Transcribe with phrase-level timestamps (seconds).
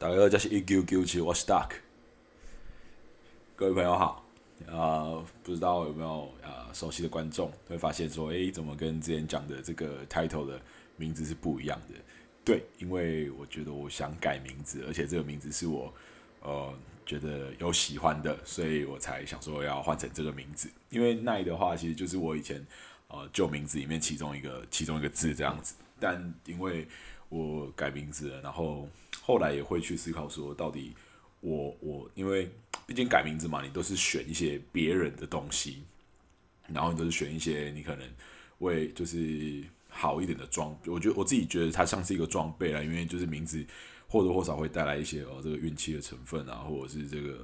[0.00, 1.72] 大家好，这是一九九七，我是 Duck。
[3.54, 4.24] 各位朋友好，
[4.66, 10.58] 啊，不知道有没有啊熟悉的观众会发现说，诶，怎么跟之前讲的这个 title 的
[10.96, 12.00] 名字是不一样的？
[12.42, 15.92] 对，因为我觉得我想改名字，而且这个名字是我
[16.40, 16.74] 呃
[17.04, 20.70] 觉得有喜欢的，所以我才想说要换成这个名字。
[20.88, 22.66] 因为奈的话，其实就是我以前
[23.08, 26.88] 呃旧名字里面其中一个其中一个字这样子，但因为
[27.30, 28.88] 我改名字了，然后
[29.22, 30.92] 后来也会去思考说，到底
[31.40, 32.50] 我我因为
[32.86, 35.84] 毕竟改名字嘛，你都是选一些别人的东西，
[36.66, 38.04] 然后你都是选一些你可能
[38.58, 43.64] 为就是好一点的装，我觉得我自己觉得它像是一个装备啦，因为就是名字
[44.08, 47.38] 或多或少会带来一些哦这个运气的成分啊，或者是这个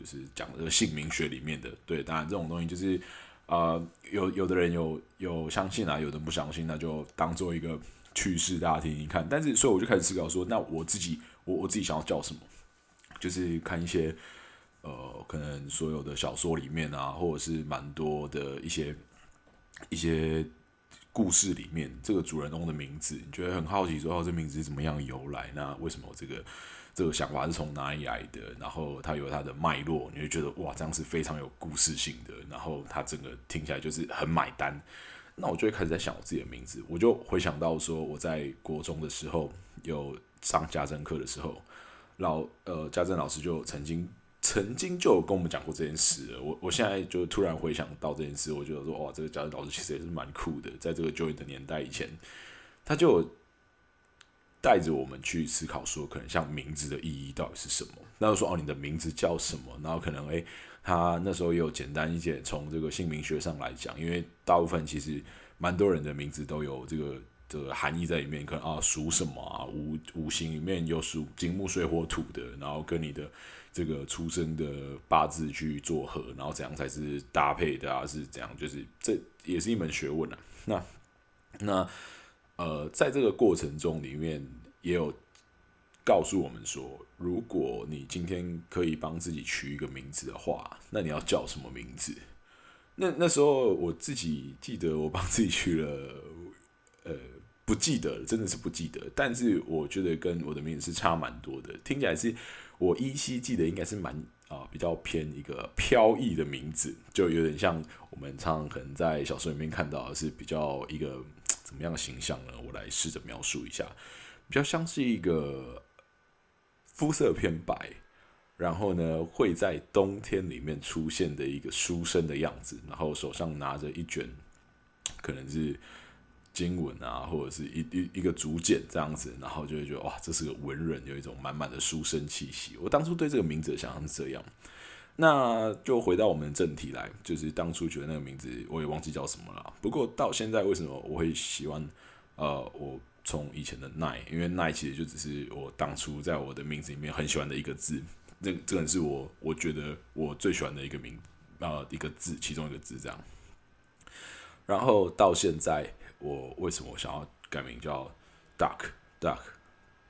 [0.00, 2.98] 就是讲这个姓名学里面的，对，当然这种东西就是
[3.44, 7.78] 呃有有的人有有相信啊，有的不相信，那就当做一个。
[8.16, 12.40] 趣事大家听听看，但是所以我就开始思考说，那我自己我我自己想要叫什么？
[13.20, 14.14] 就是看一些
[14.80, 18.94] 呃，可能所有的小说里面啊，或者是蛮多的一些
[19.88, 20.44] 一些
[21.12, 25.50] 故事里面，这个主人公的名字，你觉得很好奇，说哦，这名字是怎么样由来？
[25.54, 26.44] 那为什么这个
[26.94, 28.40] 这个想法是从哪里来的？
[28.58, 34.80] 然后它有它的脉络，你就觉得哇，这样是非常有故事性的，然后它整个听起来就是很买单。
[35.38, 41.60] 那我就会开始在想我自己的名字，我就回想到说我在国中的时候有上家政课的时候，
[42.16, 44.08] 老呃家政老师就曾经
[44.40, 46.38] 曾经就有跟我们讲过这件事。
[46.40, 52.08] 我我现在就突然回想到这件事，我觉得说哇，这个家政老师其实也是蛮酷的，在这个就业的年代以前，
[52.82, 53.22] 他就
[54.62, 57.90] 带着我们去思考说，可能像名字的意义到底是什么。
[58.18, 59.78] 那就说哦，你的名字叫什么？
[59.82, 60.46] 然后可能诶。
[60.86, 65.20] 他那时候也有简单一些从这个姓名学上来讲，因为大部分其实
[65.58, 73.28] 蛮多人的名字都有这个这个含义在里面，可能啊属什么啊五五行里面有属金木水火土的，然后跟你的
[73.72, 74.64] 这个出生的
[75.08, 78.06] 八字去做合，然后怎样才是搭配的啊？
[78.06, 78.48] 是怎样？
[78.56, 80.38] 就是这也是一门学问啊。
[80.66, 80.84] 那
[81.58, 81.90] 那
[82.54, 84.40] 呃，在这个过程中里面
[84.82, 85.12] 也有。
[86.08, 92.14] 告诉我们说，如果你今天可以帮自己取一个名字的话，那你要叫什么名字？
[92.94, 96.14] 那那时候我自己记得，我帮自己取了，
[97.04, 97.14] 呃，
[97.64, 99.00] 不记得了，真的是不记得。
[99.14, 102.34] 但是我觉得跟我的名字是差蛮多的，听起来是
[102.78, 104.14] 我依稀记得，应该是蛮
[104.48, 111.24] 啊比较偏一个飘逸的名字，就有点像我们常常可能在小说里面看到的是比较一个
[111.64, 112.52] 怎么样的形象呢？
[112.62, 113.86] 我来试着描述一下，
[114.48, 115.82] 比较像是一个。
[116.96, 117.92] 肤色偏白，
[118.56, 124.26] 然后呢，会在冬天里面出现的一个书生的样子，然后手上拿着一卷，
[125.20, 125.78] 可能是
[126.54, 132.78] 经文啊，或者是一一一个竹简这样子，然后就会觉得哇，这是个文人，有一种满满的书生气息。
[132.80, 134.42] 我当初对这个名字想象是这样，
[135.16, 139.74] 那就回到我们的正题来，就是当初觉得那个名字我也忘记叫什么了。
[139.82, 141.86] 不过到现在，为什么我会喜欢？
[142.36, 142.98] 呃，我。
[143.26, 148.00] 从以前的奈，因为奈其实就只是我当初在我的名字里面很喜欢的一个字，
[148.40, 151.18] 这这个是我我觉得我最喜欢的一个名，
[151.58, 153.24] 呃，一个字，其中一个字这样。
[154.64, 158.08] 然后到现在，我为什么想要改名叫
[158.56, 159.40] Duck Duck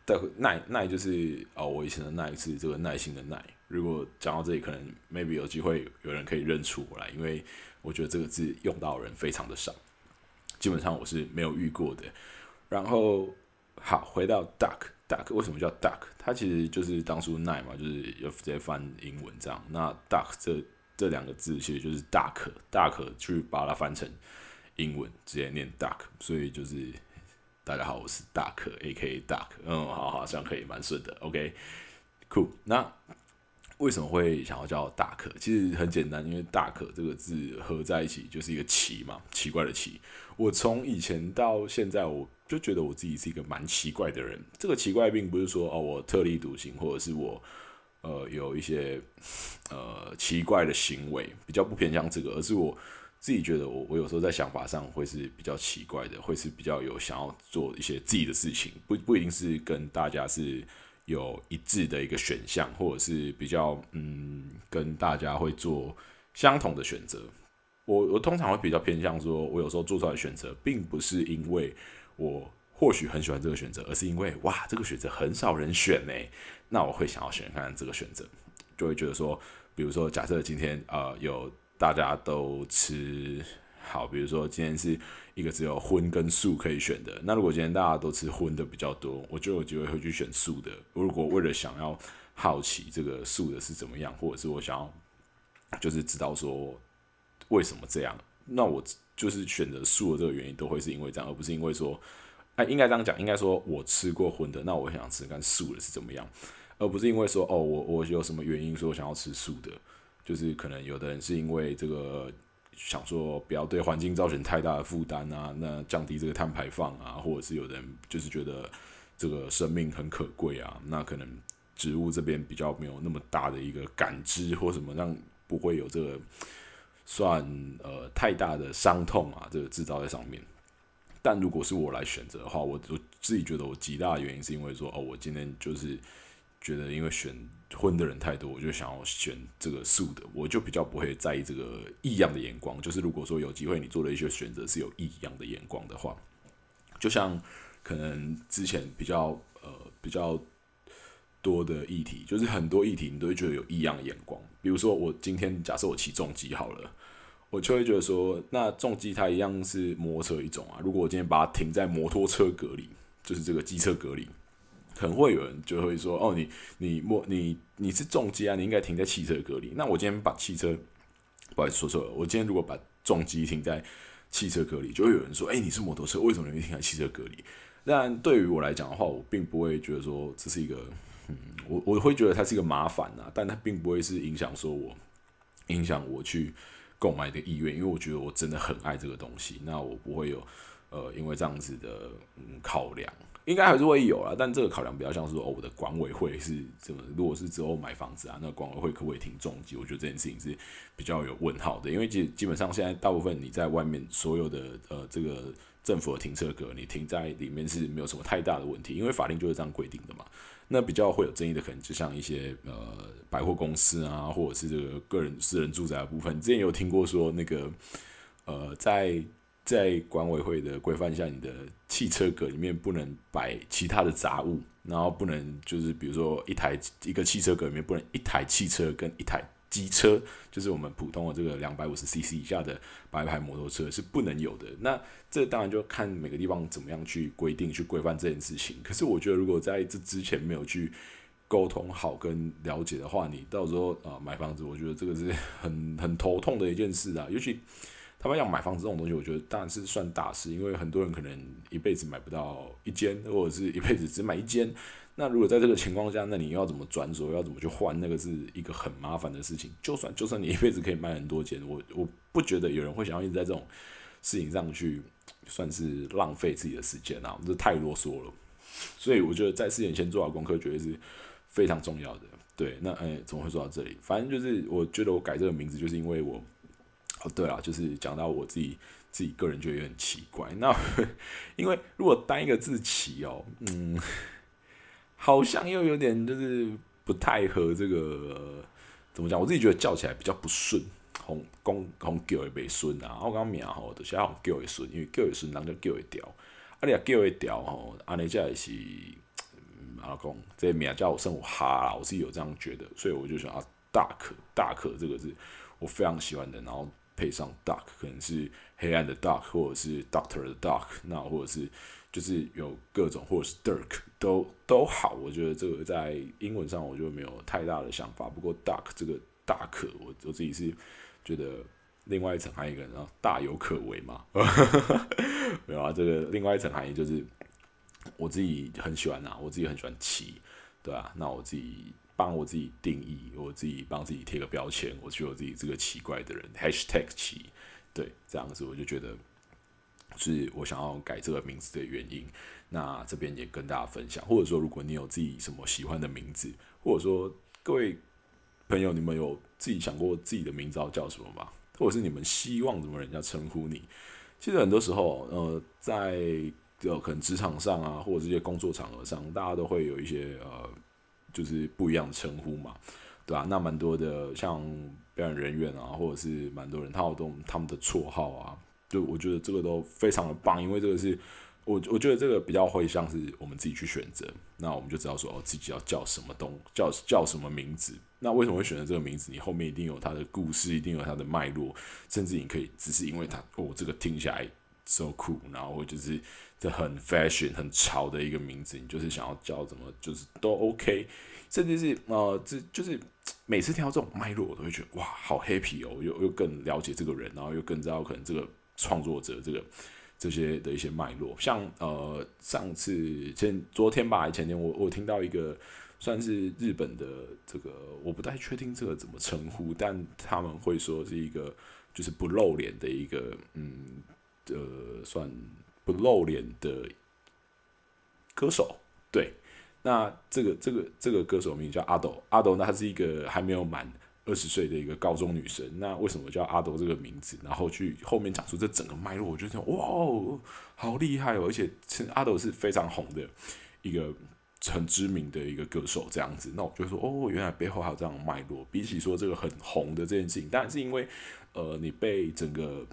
[0.07, 3.43] Duck 奈奈就是哦，我以前的奈是这个耐心的耐。
[3.67, 7.43] 如果讲到这里，可能 maybe 有机会有人可以认出我来，因为
[7.81, 9.75] 我觉得这个字用到人非常的少，
[10.59, 12.05] 基本上我是没有遇过的。
[12.69, 13.33] 然后
[13.81, 14.79] 好，回到 duck
[15.09, 16.01] duck 为什么叫 duck？
[16.19, 19.65] 它其实就是当初奈嘛，就是要直接翻英文这样。
[19.69, 20.61] 那 duck 这
[20.97, 24.11] 这两个字其实就是大可大可去把它翻成
[24.77, 25.99] 英文，直接念 duck。
[26.19, 26.93] 所以就是
[27.63, 29.49] 大家好，我是 duck，AK duck。
[29.65, 31.17] 嗯，好好像可以蛮顺的。
[31.21, 32.49] OK，cool。
[32.65, 32.93] 那
[33.79, 35.31] 为什么会想要叫 duck？？
[35.39, 40.01] 其实很简单，因为 duck 这个字合在一起就是一个奇嘛，奇怪的奇。
[40.37, 44.39] 我从以前到现在，我就觉得我自己是一个蛮奇怪的人。
[44.59, 47.43] 这个奇怪并不是说哦，我特立独行，或者是我
[48.03, 49.01] 呃有一些
[49.71, 52.77] 呃奇怪的行为，比较不偏向这个，而是我
[53.19, 60.63] 自己觉得我我有时候在想法上会是比较奇怪的，会是比较有想要做一些自己的事情，不不一定是跟大家是
[61.07, 65.97] 有一致的一个选项，或者是比较嗯跟大家会做
[66.35, 67.23] 相同的选择。
[67.87, 71.75] 我我通常会比较偏向说，我有时候做出来选择，并不是因为。
[72.19, 76.15] 我或许很喜欢这个选择，而是因为哇，这个选择很少人选呢。
[76.71, 78.27] 那我会想要选看这个选择，
[78.75, 79.39] 就会觉得说，
[79.75, 83.45] 比如说，假设今天呃有大家都吃
[83.83, 84.99] 好，比如说今天是
[85.35, 90.71] 一个只有荤跟素可以选的，那如果今天大家都吃荤的比较多，我就有机会会去选素的。
[90.95, 91.99] 如果为了想要
[92.33, 94.91] 好奇这个素的是怎么样，或者是我想要
[95.79, 96.81] 就是知道说
[97.49, 98.83] 为什么这样，那我
[99.17, 102.01] 就是选择素的这个原因都会是因为这样，而不是因为说，
[102.57, 106.29] 哎，应该这样讲，应该说我吃过荤的，那我想吃看素的是怎么样，
[106.79, 109.71] 而不是因为说哦，我我有什么原因说想要吃素的，
[110.25, 112.31] 就是可能有的人是因为这个。
[112.79, 118.71] 想说不要对环境造成太大的负担啊，那降低这个碳排放啊，或者是有的人就是觉得
[119.17, 121.27] 这个生命很可贵啊，那可能
[121.75, 125.17] 植物这边比较没有那么大的一个感知或什么，让
[125.47, 126.21] 不会有这个
[127.07, 127.43] 算
[127.83, 130.43] 呃太大的伤痛啊，这个制造在上面。
[131.23, 135.99] 但如果是我来选择的话，我我自己觉得我极大的原因是因为说哦，我今天就是
[136.61, 137.35] 觉得因为选。
[137.75, 142.81] 荤的人太多，我就想要选这个素的，我就比较不会在意这个异样的眼光。
[142.81, 146.17] 就是如果说有机会你做了一些选择是有异样的眼光的话，
[147.01, 147.37] 就像
[147.83, 149.71] 可能之前比较呃
[150.01, 150.41] 比较
[151.47, 154.41] 多的议题，就是很多议题你都会觉得有异样的眼光。
[154.61, 156.91] 比如说我今天假设我骑重机好了，
[157.51, 160.81] 我就会觉得说，那重机它一样是摩托车一种啊。
[160.83, 162.89] 如果我今天把它停在摩托车隔离，
[163.23, 164.27] 就是这个机车隔离。
[164.99, 166.49] 可能会有人就会说：“哦，你
[166.79, 170.75] 你莫你你是重机啊，你应该停在汽车隔离。”那我今天把汽车，
[171.55, 172.11] 不好意思说错了。
[172.13, 173.85] 我今天如果把重机停在
[174.31, 177.45] 汽车隔离，就会有人说：“哎，你是摩托车，为什么你停在汽车隔离？”
[177.85, 180.77] 但对于我来讲的话，我并不会觉得说这是一个，
[181.29, 181.37] 嗯，
[181.69, 184.95] 我我会觉得它是一个麻烦呐，但它并不会是影响说我
[185.69, 186.55] 影响我去
[186.99, 190.47] 购买的意愿，因为我觉得我真的很爱这个东西，那我不会有
[190.91, 193.13] 呃因为这样子的嗯考量。
[193.47, 197.01] 应该还是会有啦，但这个考量比较像是说，哦，我的管委会是怎么？
[197.17, 199.77] 如果是之后买房子啊，那管委会可不可以停重机？
[199.77, 200.59] 我觉得这件事情是
[200.97, 210.25] 比较有问号的，因为基基本上现在大部分你在外面所有的呃这个政府的停车格，你停在里面是没有什么太大的问题，因为法令就是这样规定的嘛。
[210.69, 212.73] 那比较会有争议的，可能就像一些呃
[213.31, 216.41] 百货公司啊，或者是这个个人私人住宅的部分。
[216.41, 217.71] 之前有听过说那个
[218.45, 219.23] 呃在。
[219.67, 221.53] 在管委会的规范下，你的
[221.89, 230.21] 汽车格里面不能摆其他的杂物，然后不能就是比如说一台一个汽车格里面不能一台汽车跟一台机车，
[230.51, 232.81] 就是我们普通的这个两百五十 CC 以下的
[233.11, 234.67] 白牌摩托车是不能有的。
[234.81, 238.77] 那这当然就看每个地方怎么样去规定去规范这件事情。
[238.83, 240.93] 可是我觉得如果在这之前没有去
[241.49, 247.61] 沟通好跟了解的话，你到时候啊买房子，我觉得这个是很 很头痛的一件事啊，尤其。
[248.19, 251.39] 他们要买房子这种东西，我觉得当然是算大事，因为很多人可能
[251.69, 254.75] 一辈子买不到一间，或者是一辈子只买一间。
[255.17, 259.73] 那如果在这个情况下，那你要怎么转手，要怎么去换，那个是一个很麻烦的事情。
[259.83, 263.67] 就算就算你一辈子可以卖很多钱，我我不觉得有人会想要一直在这种
[264.23, 265.03] 事情上去
[265.47, 268.33] 算是浪费自己的时间啊，这太啰嗦了。
[268.99, 270.95] 所以我觉得在事前先做好功课，绝对是
[271.49, 272.21] 非常重要的。
[272.55, 273.97] 对，那哎，怎么会说到这里？
[274.01, 276.43] 反正就是我觉得我改这个名字，就是因为我。
[277.23, 278.77] 哦，对了，就是讲到我自己
[279.11, 280.53] 自己个人觉得有点奇怪。
[280.59, 280.71] 那
[281.57, 283.99] 因为如果单一个字起哦，嗯，
[285.27, 286.71] 好像又有点就是
[287.05, 288.65] 不太合这个
[289.13, 289.41] 怎么讲？
[289.41, 290.81] 我自己觉得叫起来比较不顺，
[291.25, 293.19] 红公红叫会被顺啊。
[293.21, 296.25] 我讲名吼，就是红叫会顺，因为叫会顺，人就叫会调。
[296.79, 298.71] 啊，你叫会调吼，安尼才是
[300.01, 305.35] 阿公这名叫我生活哈，我是有这样觉得，所以我就想啊，大可大可这个字
[305.81, 306.89] 我非常喜欢的，然后。
[307.19, 311.67] 配上 dark 可能是黑暗的 dark，或者是 doctor 的 dark，那或者是
[312.13, 315.13] 就是有各种，或者是 dark 都都好。
[315.23, 318.29] 我觉得这个在英文上我就没有太大的想法。
[318.29, 320.75] 不过 duck 这个大可，我我自己是
[321.25, 321.63] 觉得
[322.05, 324.25] 另外一层含义，然后大有可为嘛。
[325.67, 327.25] 没有啊，这个另外一层含义就是
[328.17, 330.41] 我自己很喜欢啊，我自己很喜欢骑，
[330.83, 331.93] 对啊，那我自己。
[332.19, 337.51] 帮我自己定义，我自己帮自己贴个标签，我觉得我自己这个奇怪的人，#hashtag 奇，
[337.93, 339.15] 对，这样子我就觉得
[340.17, 342.27] 是我想要改这个名字的原因。
[342.69, 346.51] 那这边也跟大家分享，或者说如果你有自己什么喜欢的名字，
[346.83, 347.33] 或者说
[347.63, 347.97] 各位
[348.69, 351.49] 朋友，你们有自己想过自己的名字叫什么吗？
[351.79, 353.83] 或者是你们希望怎么人家称呼你？
[354.41, 356.19] 其实很多时候，呃，在
[356.83, 360.69] 呃可能职场上啊，或者这些工作场合上，大家都会有一些呃。
[361.33, 362.75] 就是不一样的称呼嘛，
[363.27, 363.45] 对吧？
[363.47, 364.65] 那蛮多的像
[365.15, 368.57] 表演人员啊，或者是蛮多人，他有都他们的绰号啊，
[368.89, 371.19] 就我觉得这个都非常的棒，因为这个是
[371.65, 374.27] 我我觉得这个比较会像是我们自己去选择，
[374.57, 377.95] 那我们就知道说哦，自己要叫什么东叫叫什么名字。
[378.19, 379.31] 那为什么会选择这个名字？
[379.31, 381.75] 你后面一定有它的故事，一定有它的脉络，
[382.09, 384.49] 甚至你可以只是因为它哦，这个听起来
[384.87, 386.19] so cool，然后就是
[386.59, 391.07] 这很 fashion 很潮的一个名字，你就是想要叫怎么就是都 OK，
[391.51, 392.99] 甚至是呃，这就是
[393.45, 399.65] 每次听到这种脉络，我都会觉得哇，好 happy 哦，又又更了解这个人，然后又更知道可能这个创作者这个
[400.19, 401.37] 这些的一些脉络。
[401.39, 405.57] 像呃，上次前昨天吧，前天我我听到一个。
[405.99, 407.07] 算是日本的
[407.47, 407.71] 这个，
[408.05, 411.53] 我不太确定这个怎么称呼，但他们会说是一个
[411.95, 414.03] 就是不露脸的一个，嗯，
[414.51, 415.29] 呃，算
[415.87, 416.87] 不露脸的
[418.35, 418.77] 歌手。
[419.11, 419.33] 对，
[419.83, 423.91] 那这个这个这个歌手名叫阿斗，阿斗那他是一个还没有满
[424.27, 425.67] 二十岁的一个高中女生。
[425.79, 427.39] 那为什么叫阿斗这个名字？
[427.43, 430.39] 然后去后面讲出这整个脉络，我觉得哇，
[430.75, 431.47] 好厉害哦！
[431.47, 431.71] 而且
[432.13, 433.27] 阿斗是非常红的
[433.81, 434.13] 一个。
[434.69, 438.67] 很知名的一个歌手这样子，那我就说哦，原来背后还有这样脉络。
[438.69, 441.07] 比起说这个很红的这件事情，当然是因为
[441.53, 442.85] 呃，你被整个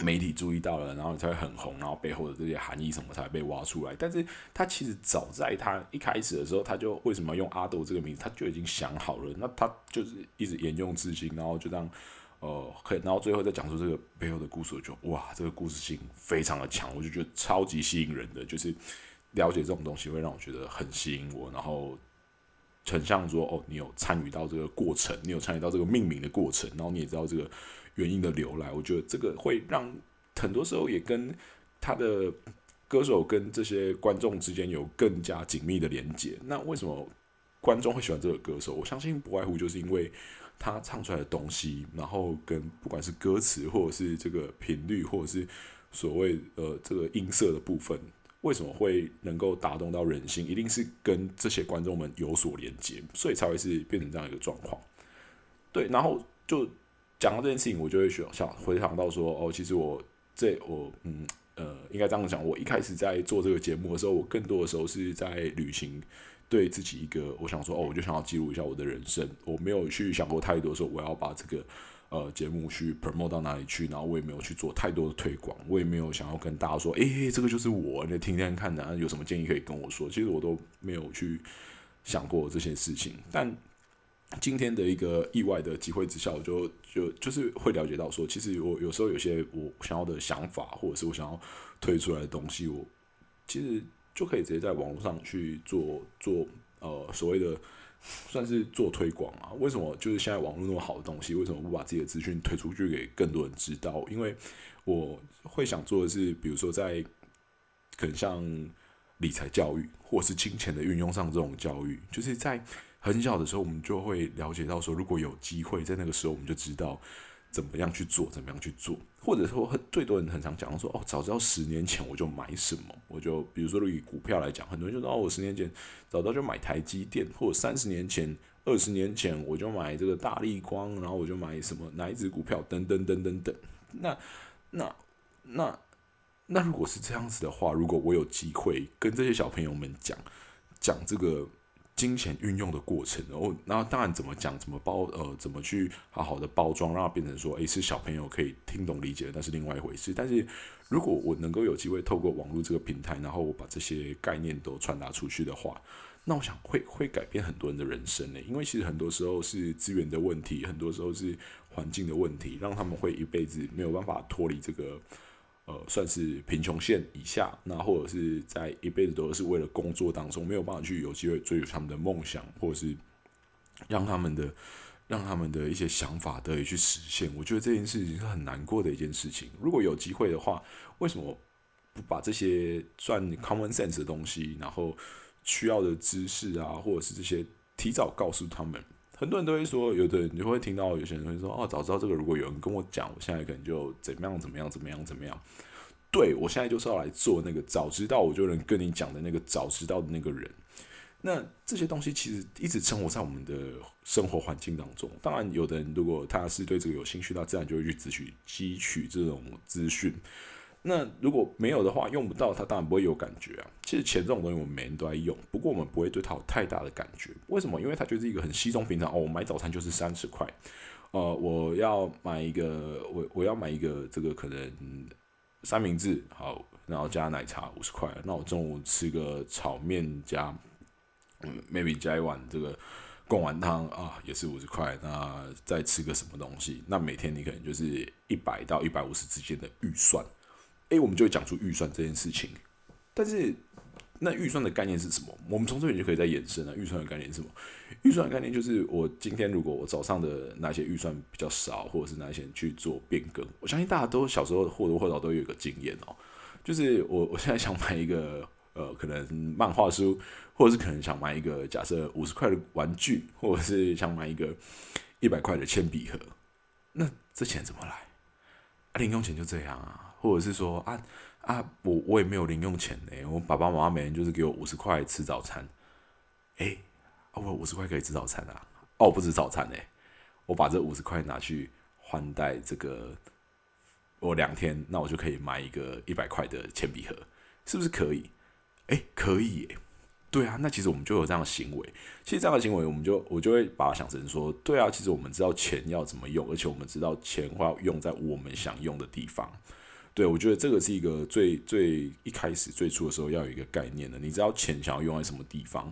[0.00, 3.94] 媒体注意到了，然后你才会很红，然后背后的这些含义什么才被挖出来。
[3.98, 9.34] 但是他其实早在他一开始的时候，他就为什么用阿斗这个名字，他就已经想好了。
[9.38, 11.88] 那他就是一直沿用至今，然后就这样
[12.40, 18.74] 呃，然后最后再讲出这个背后的故事，就哇，这个故事性非常的强，我就觉得超级吸引人的，就是。
[19.34, 21.96] 了解这种东西会让我觉得很吸引我，然后
[22.84, 27.50] 很像说哦，你有参与到这个过程，你有参与到这个命名的过程，然后你也知道这个
[27.94, 28.70] 原因的流来。
[28.72, 29.92] 我觉得这个会让
[30.36, 31.34] 很多时候也跟
[31.80, 32.32] 他的
[32.88, 36.38] 歌手跟这些观众之间有更加紧密的连接。
[36.44, 37.08] 那为什么
[37.60, 38.74] 观众会喜欢这个歌手？
[38.74, 40.10] 我相信不外乎就是因为
[40.58, 45.46] 他唱出来的东西，然后跟不管是歌词，或者是这个频率，或者是
[45.90, 47.98] 所谓呃这个音色的部分。
[48.42, 50.44] 为什么会能够打动到人心？
[50.50, 54.82] 一定是跟这些观众们有所连接，所以才会是变成这样一个状况。
[55.70, 56.68] 对，然后就
[57.22, 60.02] 讲到这件事情，我就会想想回想到说，哦，其实我
[60.34, 61.24] 这我嗯
[61.54, 66.02] 呃，应该这样讲，我一开始在做这个节目的时候，我更多的时候是在旅行，
[66.48, 71.64] 对自己一个，我想说，哦，我就想要记录一下我的人生，我没有去想过太多，说我要把这个。
[72.14, 73.86] 呃，节目去 promote 到哪里去？
[73.86, 80.10] 然后我也没有去做太多的推广，我也没有想要跟大家说，诶，这个就是我，你听听看的，有什么建议可以跟我说。
[80.10, 81.40] 其实我都没有去
[82.04, 83.14] 想过这些事情。
[83.30, 83.50] 但
[84.40, 91.40] 今天的一个意外的机会之下，我就就就是会了解到说，其实我有时候有些我想要的想法，或者是我想要
[91.80, 92.84] 推出来的东西，我
[93.46, 93.82] 其实
[94.14, 96.46] 就可以直接在网络上去做做
[96.80, 97.56] 呃所谓的。
[98.04, 99.52] 算是做推广啊？
[99.60, 104.04] 为什么就是现在网络那么好的东西，为什么不把自己的资讯推出去给更多人知道？
[104.10, 104.34] 因为
[104.82, 107.00] 我会想做的是，比如说在
[107.96, 108.44] 可能像
[109.18, 112.60] 理财教育或是金钱的运用上这种教育，就是在
[113.02, 116.98] 很小的时候，我们就会了解到说，如果有机会在那个时候，我们就知道。
[117.52, 118.30] 怎么样去做？
[118.30, 118.98] 怎么样去做？
[119.20, 125.70] 或者说，很最多人很常讲说，哦，早知道十年前我就买什么，我就比如说以股票来讲，很多人就说，哦，我十年前
[126.08, 133.54] 早知道就买台积电，或者三十年前、二十年前我就买这个大力光，然后我就买什么哪一只股票，等等等等等。
[133.90, 134.16] 那
[134.70, 134.96] 那
[135.42, 135.78] 那
[136.46, 140.16] 那如果是这样子的话，如果我有机会跟这些小朋友们讲
[140.80, 141.46] 讲这个。
[141.94, 150.12] 金钱运用的过程，然后，那当然怎么讲，怎么包，呃，怎么去好好的包装，让它变成说，诶，是小朋友可以听懂理解的，那是另外一回事。
[150.14, 150.44] 但是
[150.88, 155.80] 如果我能够有机会透过网络这个平台，然后我把这些概念都传达出去的话，
[156.24, 158.40] 那我想会会改变很多人的人生呢。
[158.40, 161.36] 因为其实很多时候是资源的问题，很多时候是
[161.68, 164.98] 环境的问题，让他们会一辈子没有办法脱离这个。
[165.66, 172.96] 呃，算是贫穷线以下，那或者是在一辈子都是为了工作当中没有办法去有机会追求他们的梦想，或者是
[173.86, 174.52] 让他们的
[175.06, 177.32] 让他们的一些想法得以去实现。
[177.36, 179.50] 我觉得这件事情是很难过的一件事情。
[179.60, 180.60] 如果有机会的话，
[180.98, 181.38] 为什么
[181.92, 184.96] 不把这些算 common sense 的东西，然后
[185.44, 188.82] 需要的知识啊，或者是这些提早告诉他们？
[189.22, 195.40] 很多人都会说，有的人就会听到有些人会说：“哦，早知道这个，如果有人跟我讲，我现在可能就怎么样怎么样怎么样怎么样。”
[196.10, 200.50] 对我现在就是要来做那个早知道我就能跟你讲的那个早知道的那个人。
[201.20, 203.54] 那这些东西其实一直生活在我们的
[204.02, 205.08] 生活环境当中。
[205.22, 210.12] 当然，有的人如果他是对这个有兴趣，他自然就会去汲取汲取这种资讯。
[210.84, 213.70] 那如果没有的话，用不到它当然不会有感觉啊。
[213.82, 217.30] 其实钱这种东西，我们每人都在用，不过我们不会对它有太大的感觉。
[217.46, 217.80] 为什么？
[217.80, 219.18] 因为它就是一个很稀松平常哦。
[219.18, 220.44] 我买早餐就是三十块，
[221.12, 224.72] 呃，我要买一个，我我要买一个这个可能
[225.62, 228.12] 三明治，好然后加奶茶五十块。
[228.24, 230.52] 那我中午吃个炒面加，
[231.42, 232.76] 嗯，maybe 加一碗这个
[233.28, 234.98] 贡丸汤啊，也是五十块。
[235.00, 236.82] 那再吃个什么东西？
[236.88, 240.24] 那每天你可能就是一百到一百五十之间的预算。
[240.92, 242.50] 诶，我们就会讲出预算这件事情。
[243.14, 243.54] 但是
[244.18, 245.36] 那预算的概念是什么？
[245.48, 246.76] 我们从这里就可以再延伸了。
[246.76, 247.46] 预算的概念是什么？
[248.02, 256.14] 预算的概念就是我今天如果我早上的那些预算比较少，或者是哪些去做变更，我相信大家都小时候或多或少都有一个经验哦。
[256.62, 260.18] 就是我我现在想买一个呃，可能漫画书，
[260.54, 264.54] 或者是可能想买一个假设五十块的玩具，或者是想买一个
[265.20, 266.18] 一百块的铅笔盒，
[266.92, 268.02] 那这钱怎么来？
[269.00, 270.98] 零用钱就这样啊，或者是说啊。
[271.42, 273.28] 啊，我我也没有零用钱呢。
[273.28, 275.68] 我爸爸妈妈每人就是给我五十块吃早餐。
[276.58, 276.76] 哎，
[277.32, 278.64] 我五十块可以吃早餐啊？
[278.98, 279.74] 哦，不吃早餐呢。
[280.46, 283.10] 我把这五十块拿去换代这个，
[284.20, 287.16] 我两天，那我就可以买一个一百块的铅笔盒，
[287.66, 288.30] 是不是可以？
[288.86, 289.66] 哎，可以。
[290.30, 291.92] 对啊，那其实我们就有这样的行为。
[292.22, 299.52] 其实这样的行为，我们就我就会把它想成说，对啊，其实我们知道钱要怎么用，而且我们知道钱要用在我们想用的地方。
[300.14, 304.18] 对，我觉得这个是一个最最一开始最初的时候要有一个概念的。
[304.18, 305.90] 你知道钱想要用在什么地方？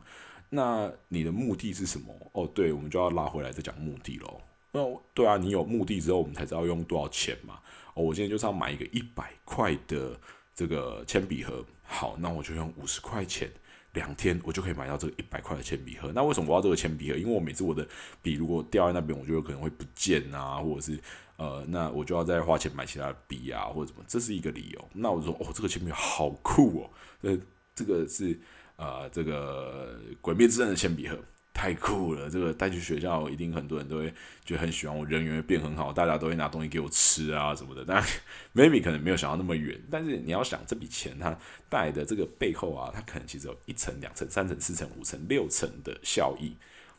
[0.50, 2.14] 那你的目的是什么？
[2.32, 4.40] 哦，对，我们就要拉回来再讲目的喽。
[4.72, 4.80] 那
[5.14, 7.60] 对啊，你有目的之后，我们才知道用多少钱嘛。
[7.94, 10.20] 哦，我今天就是要买一个一百块的
[10.54, 13.50] 这个铅笔盒，好，那我就用五十块钱，
[13.94, 16.12] 两天我就可以买到这个一百块的铅笔盒。
[16.12, 17.16] 那为什么我要这个铅笔盒？
[17.16, 17.88] 因为我每次我的
[18.20, 21.00] 笔如果掉在那边，我觉得可能会不见啊，或者是。
[21.40, 24.88] 呃，那我就要再花钱买其他的笔啊，或者什么，这是一个理由。
[24.92, 26.90] 那我说，哦，这个铅笔好酷哦，
[27.22, 27.38] 呃，
[27.74, 28.38] 这个是
[28.76, 31.18] 呃，这个《鬼灭之刃》的铅笔盒，
[31.54, 32.28] 太酷了。
[32.28, 34.12] 这个带去学校，一定很多人都会
[34.44, 34.94] 觉得很喜欢。
[34.94, 37.86] 我人缘变很好，大家都会拿东西给我吃啊什么的。
[37.86, 38.04] 但
[38.54, 41.34] maybe 可能没有想到那么远，但是你要想这笔钱它
[41.70, 46.54] 带的这个背后啊，它可能其实有一层、两层、三层、四层、五层、六层的效益。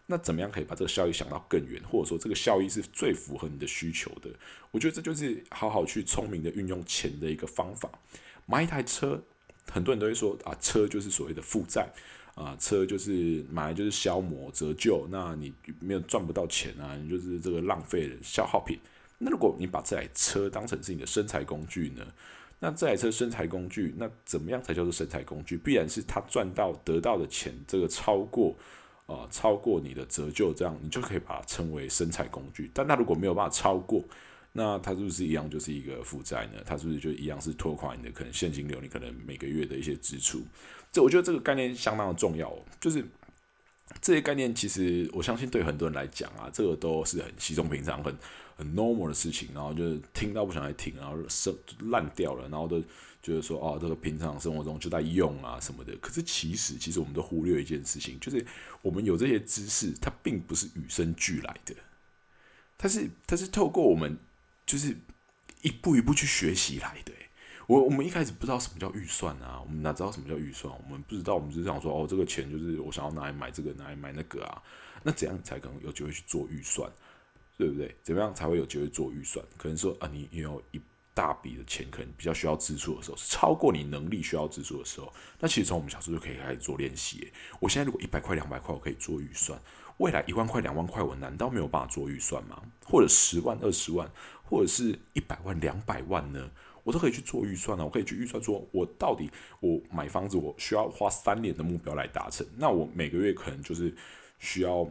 [0.08, 4.30] 那怎么样可以把这个效益想到更远，或者说这个效益是最符合你的需求的？
[4.72, 7.90] 我觉得这就是好好去聪明的运用钱的一个方法。
[8.46, 9.24] 买一台车，
[9.72, 11.88] 很多人都会说啊，车就是所谓的负债
[12.36, 18.78] 啊，车就是买来就是消磨折旧，那你没有赚不到钱啊，你就是这个浪费的消耗品。
[19.20, 22.06] 那如果你把这台车当成是你的生财工具呢？
[22.60, 25.58] 那这台车生财工具，那怎么样才叫做生财工具？
[25.58, 28.54] 必然是他赚到得到的钱，这个超过。
[29.12, 32.72] 啊，超过你的折旧，这样你就可以把它称为生产工具。
[32.74, 34.04] 但它如果没有办法超过，
[34.54, 36.62] 那它是不是一样就是一个负债呢？
[36.66, 38.80] 它是不是就一样是拖垮你的可能现金流？
[38.82, 40.42] 你可能每个月的一些支出。
[40.92, 42.54] 这我觉得这个概念相当的重要。
[42.80, 43.06] 就是
[44.00, 48.16] 这些概念，其实我相信对很多人来讲啊，这个都是很稀松平常、很
[48.56, 49.50] 很 normal 的事情。
[49.54, 51.54] 然后就是听到不想再听，然后生
[51.90, 52.82] 烂掉了，然后都。
[53.24, 55.96] 就是说，哦，这个平常生活中就在用啊什么的。
[55.98, 58.44] 可是其实，其实我们都忽略一件事情，就是
[58.82, 61.76] 我们有这些知识，它并不是与生俱来的，
[62.80, 64.18] 它是它是透过我们
[64.66, 64.98] 就是
[65.62, 67.14] 一步一步去学习来的。
[67.72, 70.74] 我我们一开始不知道什么叫预算啊，我们哪知道什么叫预算？
[70.84, 74.62] 我们不知道，我们只是想说，哦，这个钱就是我想要拿来买这个，拿来买那个啊。
[75.04, 76.92] 那怎样才可能有机会去做预算？
[77.58, 77.96] 对不对？
[78.04, 79.46] 怎么样才会有机会做预算？
[79.56, 80.82] 可能说啊，你有一。
[81.14, 85.14] 大笔的钱可能比较需要支出的时候，是超过你能力需要支出的时候。
[85.42, 87.30] 那其实从我们小时候就可以开始做练习。
[87.60, 89.60] 我现在如果一百块、两百块，我可以做预算；
[89.98, 92.62] 未来一万块、两万块，我难道没有办法做预算吗？
[92.86, 94.10] 或者十万、二十万，
[94.42, 96.50] 或者是一百万、两百万呢？
[96.84, 97.84] 我都可以去做预算呢。
[97.84, 102.46] 我可以去预算，说我到底我买房子，我需要花三年的目标来达成。
[102.58, 103.94] 那我每个月可能就是
[104.40, 104.88] 需要。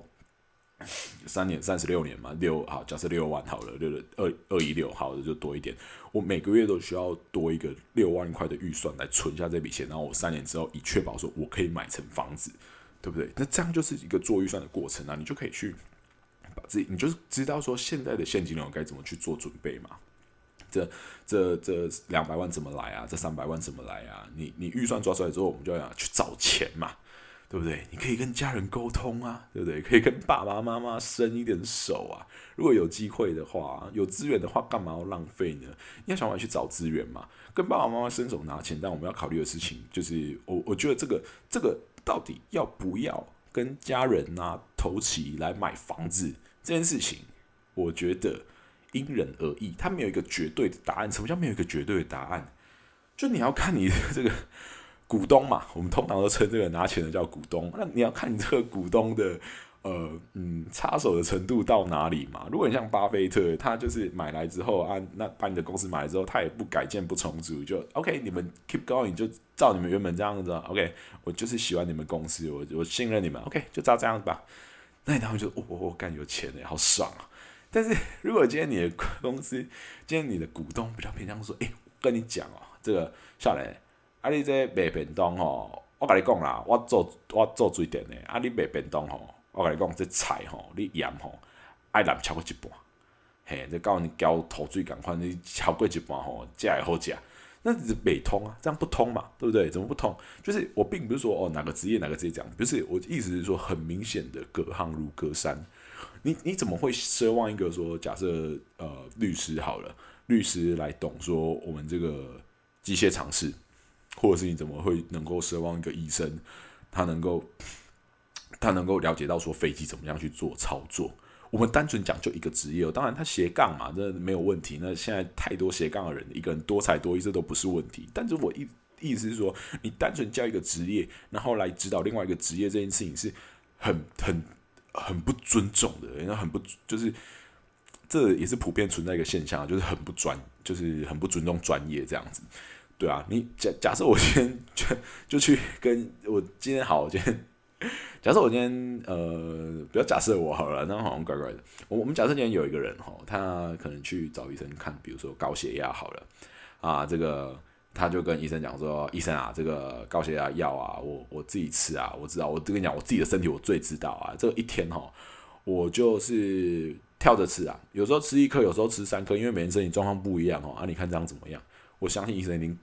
[1.27, 5.77] 三年三十六年嘛，六好，假设六万好了，六二二一六好的就多一点。
[6.11, 12.51] 我每个月都需要多一个六万块的预算来存下这笔钱，然后我三年之后以确保说我可以买成房子，
[13.03, 13.29] 对不对？
[13.37, 15.75] 那这样就是一个做预算的过程啊，你就可以去
[16.55, 19.91] 把自己，你就是知道说现在的现金流该怎么去做准备嘛。
[20.71, 20.89] 这
[21.27, 23.07] 这这两百万怎么来啊？
[23.09, 24.29] 这三百万怎么来啊？
[24.35, 26.93] 你你预算抓出来之后，我们就要去找钱嘛。
[27.51, 27.85] 对不对？
[27.91, 29.83] 你可以跟家人沟通啊，对不对？
[29.83, 32.23] 可以跟爸爸妈妈伸一点手啊。
[32.55, 35.67] 如果有机会的话，有资源的话，干嘛要浪费呢？
[36.05, 37.29] 你要想办法去找资源嘛。
[37.53, 47.19] 跟爸爸妈妈伸手拿钱，但我们要考虑的事情就是，我我觉得这个这个到底要不要跟家人啊投齐来买房子这件事情，
[47.75, 48.43] 我觉得
[48.93, 51.11] 因人而异，它没有一个绝对的答案。
[51.11, 52.53] 什么叫没有一个绝对的答案？
[53.17, 54.31] 就你要看你的这个。
[55.11, 57.69] 股东嘛，我们通常都称这个拿钱的叫股东。
[57.77, 59.41] 那你要看你这个股东的
[59.83, 62.47] 呃，嗯，插手的程度到哪里嘛？
[62.49, 74.41] 如果你像巴菲特，他就是买来之后啊，那把你的公司买来之后，他也不改建不重组，就 OK，你们 keep going，就照你们原本这样子，OK，我就是喜欢你们公司，我我信任你们，OK，就照这样子吧。
[75.05, 77.27] 那你他们就我我干有钱哎，好爽啊！
[77.71, 78.91] 但是 如果今天你的
[79.23, 79.57] 公司，
[80.07, 83.75] 今天你的股东比较偏向说，哎，跟你讲哦，这个下来，
[84.21, 89.35] 啊，你这卖便当哦，我跟你讲啦，我做我做水电的，啊，你卖便当吼。
[89.53, 91.37] 我跟你讲，这菜吼，你盐吼
[91.91, 92.73] 爱淋超过一半，
[93.45, 97.17] 嘿，这告诉你交头水赶快，你超过一半吼，食会好食，
[97.63, 99.69] 那是北通啊，这样不通嘛，对不对？
[99.69, 100.17] 怎么不通？
[100.41, 105.67] 就是我并不是说哦哪个职业哪个职业这样，不是，我意思是说很明显的隔行如隔山。
[106.23, 109.95] 你你怎么会奢望一个说假设呃律师好了，
[110.27, 112.41] 律师来懂说我们这个
[112.83, 113.53] 机械常识，
[114.17, 116.39] 或者是你怎么会能够奢望一个医生
[116.91, 117.45] 他能够？
[118.59, 121.11] 他能够了解到说飞机怎么样去做操作。
[121.51, 124.79] 我们单纯讲就一个职业，当然他斜杠嘛，这没有问题。
[124.83, 128.07] 那现在太多斜杠的人，一个人多才多艺，这都不是问题。
[128.13, 128.69] 但是我意
[129.01, 133.33] 意思是说，你单纯教一个职业，然后来指导另外一个职业，这件事情是
[133.79, 134.43] 很很
[134.93, 137.13] 很不尊重的，人家很不就是
[138.09, 142.43] 这也是普遍存在一个现象，就是很不专，就是很不尊重专业这样子。
[142.99, 144.87] 对啊，你假假设我今天就
[145.29, 147.45] 就去跟我今天好，我今天。
[148.21, 151.59] 假设我今天呃，不要假设我好了，那好像怪怪的。
[151.89, 156.23] 我我们假设今天有一个人哈，他可能去找医生看，比如说高血压好了
[156.83, 157.59] 啊，这个
[157.93, 165.13] 他就跟医生讲说，医生啊，这个高血压药啊，我我自己吃啊，我知道，我跟你讲，我自己的身体我最知道啊，这一天哈，
[165.65, 170.75] 我就是跳着吃啊，有时候吃一颗，有时候吃三颗，因为每人身体状况不一样哦。
[170.79, 171.61] 啊，你看这样怎么样？
[171.99, 172.79] 我相信医生已经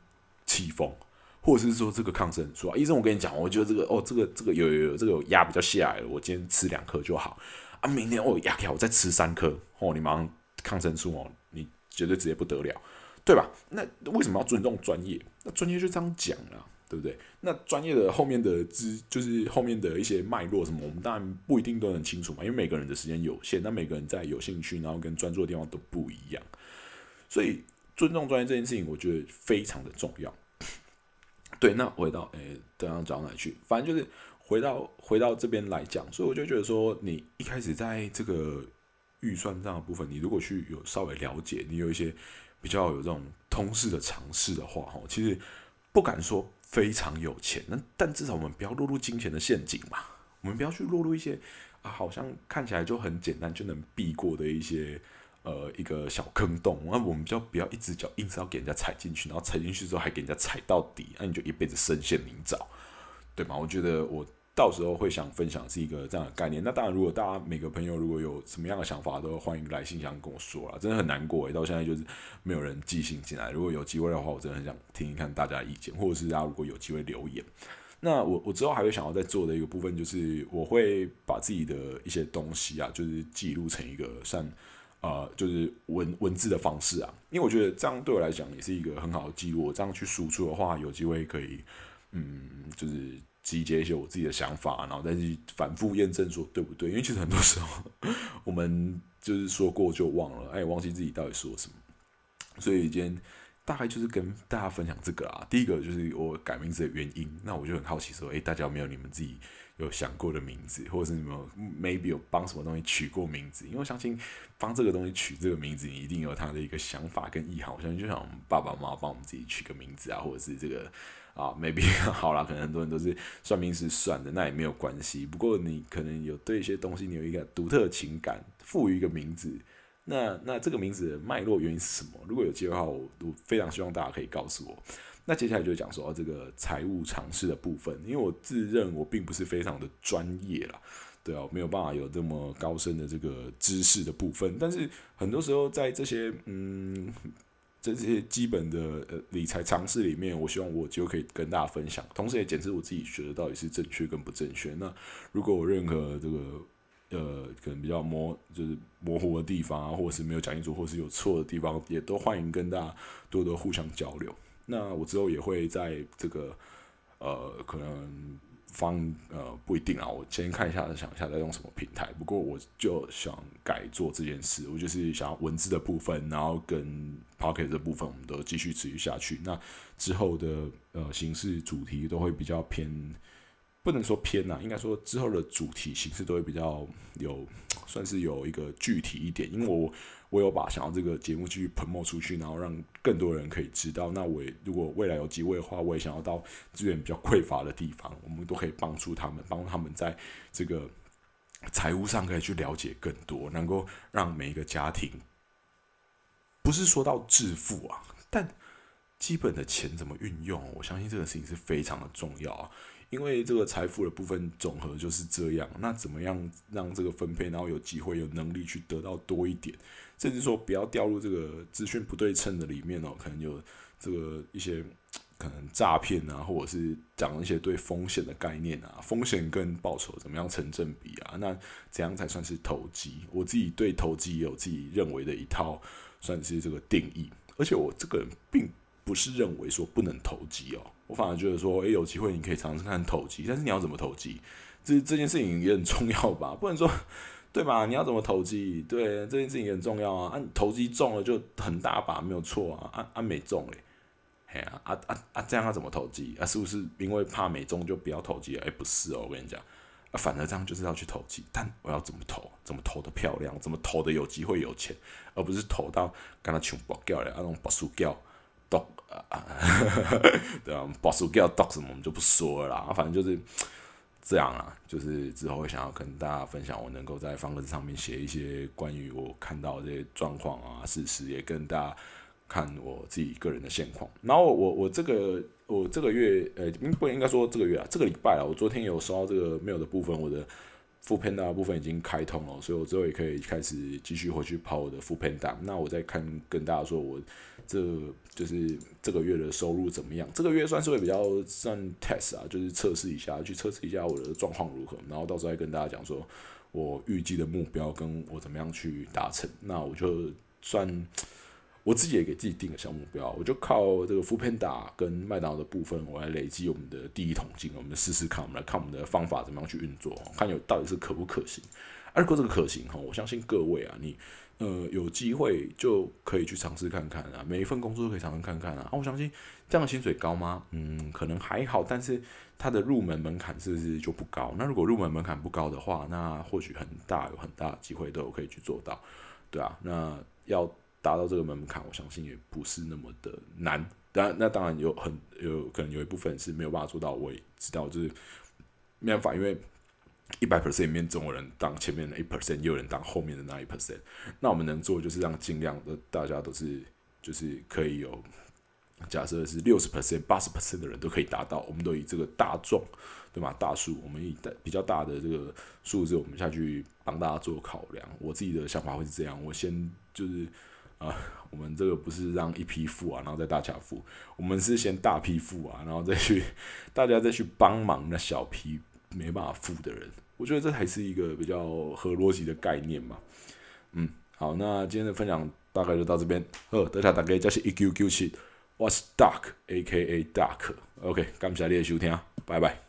[0.45, 0.91] 气疯。
[1.39, 7.37] 或者是说这个抗生素啊，医生，我跟你讲，我觉得这个哦，这个这个有有有这个有压比较下来了，我今天吃两颗就好
[7.79, 10.29] 啊，明天哦压掉我再吃三颗哦，你马上
[10.61, 12.81] 抗生素哦，你绝对直接不得了，
[13.27, 13.51] 对吧？
[13.71, 15.21] 那为什么要尊重专业？
[15.43, 17.17] 那专业就这样讲了，对不对？
[17.41, 26.41] 那专业的后面的知就是后面的一些脉络什么，我们当然不一定都能清楚嘛，因为每个人的时间有限，那每个人在有兴趣然后跟专注的地方都不一样，
[27.27, 27.61] 所以
[27.97, 30.33] 尊重专业这件事情，我觉得非常的重要。
[31.59, 33.57] 对，那回到诶，这样讲哪去？
[33.67, 34.07] 反正就是
[34.39, 38.63] 回到回到这边来讲，所以我就觉得说，你一开始在这个
[39.19, 42.13] 预算这样的部分，你如果去有稍微了解，你有一些
[42.61, 45.39] 比较有这种通识的尝试的话，哈，其实
[45.91, 49.99] 不敢说非常有钱，那但至少我们不要落入金钱的陷阱嘛，
[50.41, 51.39] 我们不要去落入一些
[51.81, 54.99] 啊，好像看起来就很简单就能避过的一些。
[55.43, 62.59] 呃，一个小坑洞，那我们就不要一只脚硬是要给人家踩进去，然后踩进去之后还给人家踩到底，那你就一辈子深陷泥沼，
[63.33, 63.55] 对吗？
[63.55, 64.25] 我觉得我
[64.57, 66.63] 到时候会想分享是一个这样的概念。
[66.63, 70.79] 那当然，如果大家每个朋友如果有什么样的想法，都欢迎来信箱跟我说了。
[70.79, 72.03] 真的很难过诶，到现在就是
[72.41, 73.51] 没有人寄信进来。
[73.51, 77.45] 如果有机会的话，我真的很想听一看大家的意见，或者是大家如果有机会留言。
[77.99, 84.43] 那我我之后还会想要再做的一个部分，就是我会把自己的一些东西啊，就是记录成一个像。
[84.99, 89.63] 呃，就是文文字的方式啊，因为我觉得这样对我来讲也是一个很好的记录。
[89.63, 91.63] 我这样去输出的话，有机会可以，
[92.13, 93.13] 嗯，就是
[93.47, 96.89] 集结一些我自己的想法，然后再去反复验证说对不对。
[96.89, 97.81] 因为其实很多时候
[98.43, 101.73] 我们就是说过就忘了，哎，忘记自己到底说什么。
[102.59, 103.17] 所以今天
[103.63, 105.47] 大概就是跟大家分享这个啊。
[105.49, 109.37] 第一个就是我改名字的原因，那我就很好奇说，哎，大家有没有你们自己？
[109.77, 111.37] 有想过的名字，或者是你们
[111.79, 113.63] maybe 有帮什么东西取过名字？
[113.67, 114.19] 因为我相信
[114.57, 117.75] 帮这个东西取这个名字，你一定有他的一个想法跟意好。
[117.75, 120.91] 我相信就像我们爸爸妈妈帮我们自己取个名字啊，或者是这个
[121.37, 125.23] 啊，maybe 好啦，可能很多人都是算命是算的，那也没有关系。
[125.25, 129.55] 不过你可能有对一些东西，你有一个独特的情感，赋予一个名字。
[130.03, 132.19] 那那这个名字的脉络原因是什么？
[132.27, 134.75] 如果有机会的话，我我非常希望大家可以告诉我。
[135.25, 140.79] 那接下来就讲说这个财务常识的部分，因为我自认我并不是非常的专业啦，
[141.21, 147.13] 对啊，没有办法有这么高深的这个知识的部分，但是很多时候在这些嗯
[147.79, 154.73] 在这些基本的呃理财常识里面，我希望我就可以跟大家分享，同时也检测我自己学的到底是正确跟不正确。
[154.73, 154.93] 那
[155.31, 156.37] 如果我任何这个
[157.11, 162.95] 呃可能比较模就是模糊的地方啊，或者是没有讲清楚，或是有错的地方，也都欢迎跟大家
[163.29, 164.35] 多多互相交流。
[164.65, 166.53] 那我之后也会在这个
[167.19, 168.37] 呃，可能
[168.67, 172.07] 方呃不一定啊，我先看一下，想一下在用什么平台。
[172.19, 179.39] 不过我就想改做这件事，我就是想要文字的部分，然后跟 Pocket 的部分，我们都继续持续下去。
[179.43, 179.59] 那
[179.97, 180.47] 之后的
[180.91, 182.89] 呃形式主题都会比较偏
[183.87, 186.85] 不能说偏呐，应该说之后的主题形式都会比较
[187.19, 187.47] 有，
[187.85, 189.49] 算是有一个具体一点。
[189.53, 189.89] 因为我
[190.29, 194.11] 我有把想要这个节目继续喷墨出去，然后让更多人可以知道。
[194.11, 200.17] 那我也如果未来有机会的话，我也想要到资源比较匮乏的地方，我们都可以帮助他们，帮助他们在
[200.51, 200.89] 这个
[201.71, 205.09] 财务上可以去了解更多，能够让每一个家庭
[206.61, 208.49] 不是说到致富啊，但。
[209.19, 210.71] 基本的钱怎么运用？
[210.75, 212.69] 我相信这个事情是非常的重要啊，
[213.09, 215.69] 因为这个财富的部分总和就是这样。
[215.79, 219.75] 那怎么样让这个分配，然后有机会、有能力去得到多一点，
[220.17, 223.15] 甚至说不要掉入这个资讯不对称的里面哦？
[223.17, 223.61] 可能有
[223.99, 224.83] 这个一些
[225.37, 231.37] 可能诈骗啊，或者是讲一些对风险的概念啊，风险跟报酬怎么样成正比啊？
[231.39, 231.57] 那
[231.89, 233.21] 怎样才算是投机？
[233.31, 235.81] 我自己对投机也有自己认为的一套
[236.19, 238.69] 算是这个定义，而且我这个人并。
[239.07, 244.41] 不是认为说不能投机哦，我反而觉得说，诶，有机会你可以尝试看投机，但是你要怎么投机？
[244.83, 246.55] 这这件事情也很重要吧？
[246.59, 246.89] 不能说
[247.51, 247.85] 对吧？
[247.85, 248.85] 你要怎么投机？
[248.87, 250.31] 对，这件事情也很重要啊。
[250.33, 252.89] 按投机中了就很大把，没有错啊。
[252.93, 253.77] 按按没中嘞，
[254.45, 255.41] 嘿啊啊啊啊！
[255.41, 256.45] 这样要怎么投机啊？
[256.45, 258.55] 是不是因为怕没中就不要投机？
[258.57, 259.59] 诶，不是哦，我跟你讲，
[260.11, 262.51] 啊，反而这样就是要去投机，但我要怎么投？
[262.63, 263.57] 怎么投的漂亮？
[263.59, 264.95] 怎么投的有机会有钱？
[265.33, 268.15] 而不是投到跟他穷爆掉了那种爆输掉。
[268.69, 268.85] Dog
[269.29, 269.45] 啊，
[270.63, 273.37] 对啊，保守给要读什么我们就不说了啦，反正就是
[274.21, 274.75] 这样啦。
[274.87, 281.95] 就是之后想要跟大家分享，我能够在方格子上面写一些关于我看到这些状况啊、事实，也跟大家
[282.47, 284.09] 看我自己个人的现况。
[284.21, 290.45] 然后我我这个我这个月呃，不应该说这个月啊，这个礼拜啊，我昨天有收到这个 mail 的部分，我的
[291.01, 295.55] 副 panda 部分已经开通了，所以我之后也可以开始继续回去跑我的副 panda。
[295.61, 297.19] 那我再看跟大家说我。
[297.69, 297.85] 这
[298.33, 300.25] 就是这个月的收入怎么样？
[300.33, 306.25] 这个月算是会比较算 test 啊，就是测试一下，去测试一下我的状况如何，然后到时候再跟大家讲说，
[306.71, 309.49] 我预计的目标跟我怎么样去达成。
[309.59, 310.31] 那我就
[310.61, 310.87] 算
[311.87, 321.63] 我自己也给自己定个小目标，我就靠这个 f o o Panda 跟麦当劳的部分，我来累积我们的第一桶金，我们试试看，我们来看我们的方法怎么样去运作，看有到底是可不可行。
[322.13, 324.17] 如果这个可行哈，我相信各位啊，你。
[324.59, 328.89] 呃，有机会就可以去尝试看看啊，每一份工作都可以尝试看看啊。
[328.91, 329.31] 我相信
[329.69, 330.63] 这样的薪水高吗？
[330.71, 332.19] 嗯，可能还好，但是
[332.57, 334.55] 它的入门门槛是不是就不高？
[334.57, 338.99] 那如果入门门槛不高的话，那或许很大有很大的机会都有可以去做到，
[339.51, 339.77] 对啊。
[339.83, 340.67] 那要
[341.07, 343.89] 达到这个门槛，我相信也不是那么的难。
[344.11, 348.11] 当然，那当然有很有可能有一部分是没有办法做到，我也知道，就是
[348.99, 349.57] 没办法，因为。
[350.41, 353.97] 一百 percent 里面总有人当前面的一 percent，也有人当后面的那一 percent。
[354.41, 356.83] 那我们能做就是让尽量的大家都是
[357.21, 358.21] 就是可以有，
[359.07, 362.83] 假设是六十 percent、八十 percent 的人都可以达到，我们都以这个大众
[363.33, 363.53] 对吗？
[363.57, 368.05] 大数，我们以大比较大的这个数字，我们下去帮大家做考量。
[368.19, 370.45] 我自己的想法会是这样：我先就是
[370.97, 371.15] 啊，
[371.49, 374.03] 我们这个不是让一批付啊，然后再大家付，
[374.35, 376.43] 我们是先大批付啊，然后再去
[376.93, 378.79] 大家再去帮忙那小批。
[379.15, 383.17] 没办法付的人，我觉得这还是一个比较合逻辑的概念嘛。
[383.93, 386.43] 嗯，好，那今天的分享大概就到这边。
[386.69, 388.35] 呵，大家大概就是一九九七，
[388.75, 390.73] 我是 Duck，A K A Duck。
[391.01, 392.86] OK，感谢你的收听，拜拜。